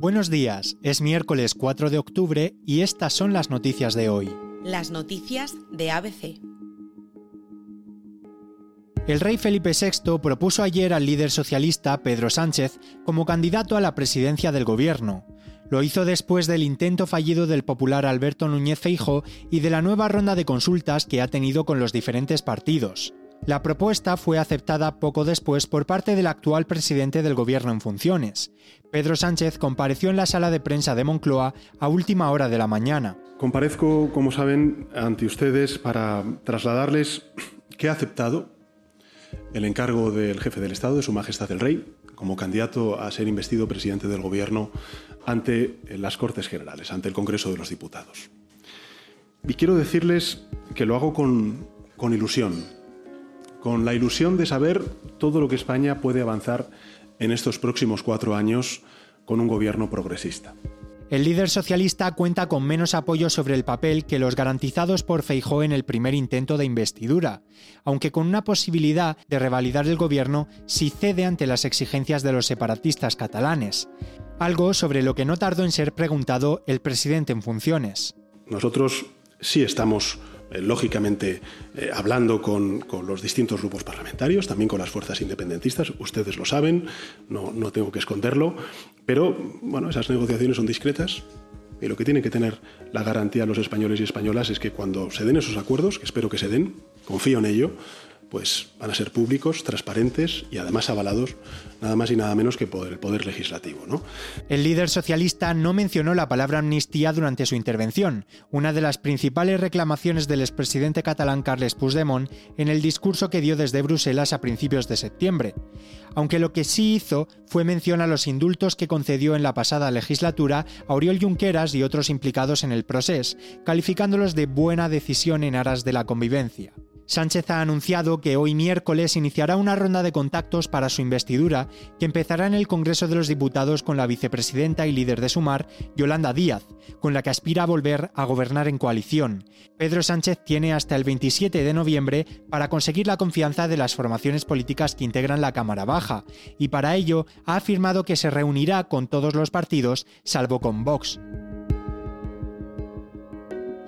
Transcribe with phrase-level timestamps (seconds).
[0.00, 4.32] Buenos días, es miércoles 4 de octubre y estas son las noticias de hoy.
[4.62, 6.40] Las noticias de ABC.
[9.08, 13.96] El rey Felipe VI propuso ayer al líder socialista Pedro Sánchez como candidato a la
[13.96, 15.26] presidencia del gobierno.
[15.68, 20.06] Lo hizo después del intento fallido del popular Alberto Núñez Feijo y de la nueva
[20.06, 23.14] ronda de consultas que ha tenido con los diferentes partidos.
[23.46, 28.52] La propuesta fue aceptada poco después por parte del actual presidente del gobierno en funciones.
[28.90, 32.66] Pedro Sánchez compareció en la sala de prensa de Moncloa a última hora de la
[32.66, 33.16] mañana.
[33.38, 37.26] Comparezco, como saben, ante ustedes para trasladarles
[37.76, 38.50] que he aceptado
[39.54, 43.28] el encargo del jefe del Estado, de Su Majestad el Rey, como candidato a ser
[43.28, 44.70] investido presidente del Gobierno
[45.24, 48.30] ante las Cortes Generales, ante el Congreso de los Diputados.
[49.46, 52.64] Y quiero decirles que lo hago con, con ilusión,
[53.60, 54.84] con la ilusión de saber
[55.18, 56.68] todo lo que España puede avanzar
[57.18, 58.82] en estos próximos cuatro años
[59.24, 60.54] con un gobierno progresista.
[61.10, 65.62] El líder socialista cuenta con menos apoyo sobre el papel que los garantizados por Feijó
[65.62, 67.40] en el primer intento de investidura,
[67.82, 72.44] aunque con una posibilidad de revalidar el gobierno si cede ante las exigencias de los
[72.44, 73.88] separatistas catalanes,
[74.38, 78.14] algo sobre lo que no tardó en ser preguntado el presidente en funciones.
[78.46, 79.06] Nosotros
[79.40, 80.18] sí estamos
[80.50, 81.40] lógicamente
[81.76, 86.44] eh, hablando con, con, los distintos grupos parlamentarios, también con las fuerzas independentistas, ustedes lo
[86.44, 86.86] saben,
[87.28, 88.54] no, no tengo que esconderlo,
[89.06, 91.22] pero bueno, esas negociaciones son discretas,
[91.80, 92.58] y lo que tienen que tener
[92.92, 96.28] la garantía los españoles y españolas es que cuando se den esos acuerdos, que espero
[96.28, 97.70] que se den, confío en ello,
[98.30, 101.36] pues van a ser públicos, transparentes y además avalados
[101.80, 103.78] nada más y nada menos que por el poder legislativo.
[104.48, 109.60] El líder socialista no mencionó la palabra amnistía durante su intervención, una de las principales
[109.60, 114.88] reclamaciones del expresidente catalán Carles Puigdemont en el discurso que dio desde Bruselas a principios
[114.88, 115.54] de septiembre.
[116.14, 119.90] Aunque lo que sí hizo fue mención a los indultos que concedió en la pasada
[119.90, 125.54] legislatura a Oriol Junqueras y otros implicados en el proceso, calificándolos de buena decisión en
[125.54, 126.72] aras de la convivencia.
[127.08, 131.66] Sánchez ha anunciado que hoy miércoles iniciará una ronda de contactos para su investidura,
[131.98, 135.68] que empezará en el Congreso de los Diputados con la vicepresidenta y líder de Sumar,
[135.96, 136.66] Yolanda Díaz,
[137.00, 139.44] con la que aspira a volver a gobernar en coalición.
[139.78, 144.44] Pedro Sánchez tiene hasta el 27 de noviembre para conseguir la confianza de las formaciones
[144.44, 146.24] políticas que integran la Cámara Baja,
[146.58, 151.18] y para ello ha afirmado que se reunirá con todos los partidos, salvo con Vox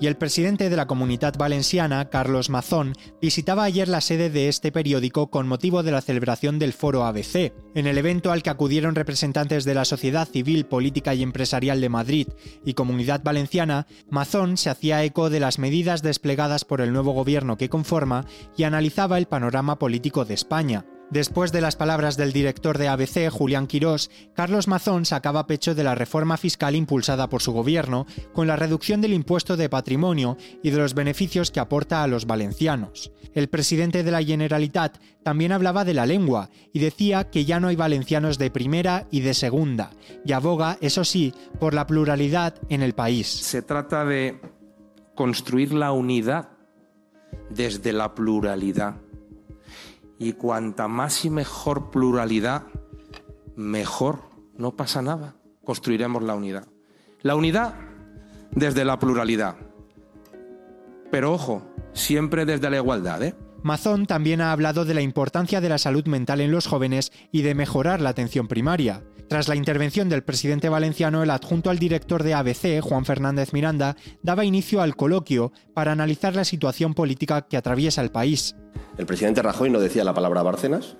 [0.00, 4.72] y el presidente de la Comunidad Valenciana, Carlos Mazón, visitaba ayer la sede de este
[4.72, 7.52] periódico con motivo de la celebración del Foro ABC.
[7.74, 11.88] En el evento al que acudieron representantes de la sociedad civil, política y empresarial de
[11.90, 12.28] Madrid
[12.64, 17.58] y Comunidad Valenciana, Mazón se hacía eco de las medidas desplegadas por el nuevo gobierno
[17.58, 18.24] que conforma
[18.56, 20.86] y analizaba el panorama político de España.
[21.10, 25.82] Después de las palabras del director de ABC, Julián Quirós, Carlos Mazón sacaba pecho de
[25.82, 30.70] la reforma fiscal impulsada por su gobierno, con la reducción del impuesto de patrimonio y
[30.70, 33.10] de los beneficios que aporta a los valencianos.
[33.34, 37.66] El presidente de la Generalitat también hablaba de la lengua y decía que ya no
[37.66, 39.90] hay valencianos de primera y de segunda,
[40.24, 43.26] y aboga, eso sí, por la pluralidad en el país.
[43.26, 44.40] Se trata de
[45.16, 46.50] construir la unidad
[47.50, 48.94] desde la pluralidad
[50.20, 52.64] y cuanta más y mejor pluralidad,
[53.56, 54.20] mejor.
[54.54, 55.34] No pasa nada.
[55.64, 56.68] Construiremos la unidad.
[57.22, 57.74] La unidad
[58.50, 59.56] desde la pluralidad.
[61.10, 61.62] Pero ojo,
[61.94, 63.34] siempre desde la igualdad, ¿eh?
[63.62, 67.42] Mazón también ha hablado de la importancia de la salud mental en los jóvenes y
[67.42, 69.02] de mejorar la atención primaria.
[69.28, 73.96] Tras la intervención del presidente valenciano, el adjunto al director de ABC, Juan Fernández Miranda,
[74.22, 78.56] daba inicio al coloquio para analizar la situación política que atraviesa el país.
[78.98, 80.96] El presidente Rajoy no decía la palabra Bárcenas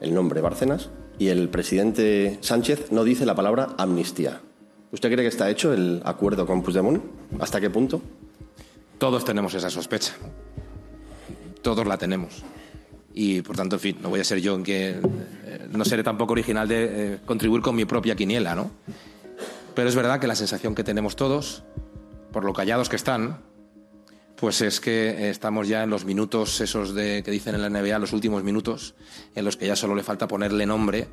[0.00, 4.40] el nombre Bárcenas y el presidente Sánchez no dice la palabra amnistía.
[4.92, 7.02] ¿Usted cree que está hecho el acuerdo con Puigdemont?
[7.40, 8.00] ¿Hasta qué punto?
[8.98, 10.12] Todos tenemos esa sospecha.
[11.64, 12.44] Todos la tenemos.
[13.14, 16.02] Y por tanto, en fin, no voy a ser yo en que eh, no seré
[16.02, 16.84] tampoco original de
[17.14, 18.70] eh, contribuir con mi propia quiniela, ¿no?
[19.74, 21.64] Pero es verdad que la sensación que tenemos todos,
[22.32, 23.38] por lo callados que están,
[24.36, 27.98] pues es que estamos ya en los minutos esos de que dicen en la NBA,
[27.98, 28.94] los últimos minutos,
[29.34, 31.08] en los que ya solo le falta ponerle nombre.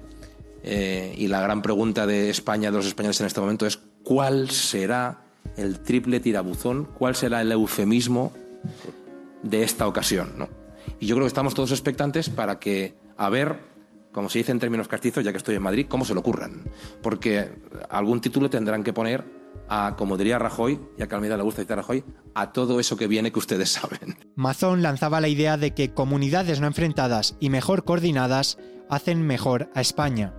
[0.64, 4.50] Eh, y la gran pregunta de España, de los españoles en este momento, es cuál
[4.50, 5.22] será
[5.56, 8.34] el triple tirabuzón, cuál será el eufemismo
[9.44, 10.34] de esta ocasión.
[10.38, 10.50] ¿no?
[11.00, 13.60] Y yo creo que estamos todos expectantes para que, a ver,
[14.12, 16.64] como se dice en términos castizos, ya que estoy en Madrid, cómo se lo ocurran.
[17.02, 17.50] Porque
[17.90, 19.24] algún título tendrán que poner
[19.70, 22.04] a, como diría Rajoy, ya que a Almeida le gusta citar a Rajoy,
[22.36, 24.18] a todo eso que viene que ustedes saben.
[24.36, 28.58] Mazón lanzaba la idea de que comunidades no enfrentadas y mejor coordinadas
[28.90, 30.34] hacen mejor a España.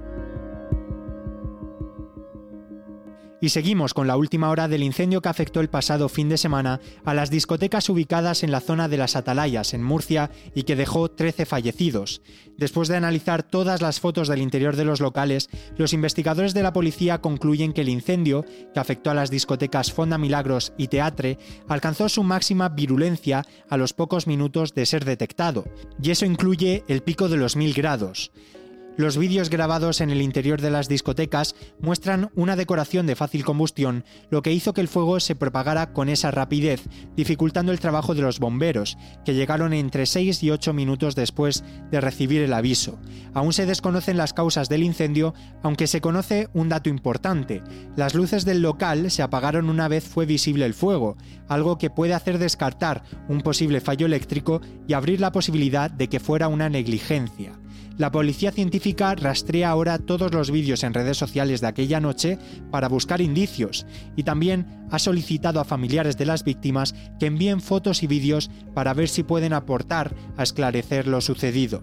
[3.43, 6.81] Y seguimos con la última hora del incendio que afectó el pasado fin de semana
[7.05, 11.11] a las discotecas ubicadas en la zona de las Atalayas, en Murcia, y que dejó
[11.11, 12.23] 13 fallecidos.
[12.56, 16.73] Después de analizar todas las fotos del interior de los locales, los investigadores de la
[16.73, 21.37] policía concluyen que el incendio, que afectó a las discotecas Fonda Milagros y Teatre,
[21.67, 25.65] alcanzó su máxima virulencia a los pocos minutos de ser detectado,
[26.00, 28.31] y eso incluye el pico de los mil grados.
[28.99, 34.05] Los vídeos grabados en el interior de las discotecas muestran una decoración de fácil combustión,
[34.29, 36.83] lo que hizo que el fuego se propagara con esa rapidez,
[37.17, 42.03] dificultando el trabajo de los bomberos, que llegaron entre 6 y 8 minutos después de
[42.03, 42.99] recibir el aviso.
[43.33, 47.62] Aún se desconocen las causas del incendio, aunque se conoce un dato importante.
[47.97, 51.17] Las luces del local se apagaron una vez fue visible el fuego,
[51.49, 56.21] algo que puede hacer descartar un posible fallo eléctrico y abrir la posibilidad de que
[56.21, 57.59] fuera una negligencia.
[57.99, 62.39] La policía científica rastrea ahora todos los vídeos en redes sociales de aquella noche
[62.71, 63.87] para buscar indicios
[64.17, 68.94] y también ha solicitado a familiares de las víctimas que envíen fotos y vídeos para
[68.94, 71.83] ver si pueden aportar a esclarecer lo sucedido.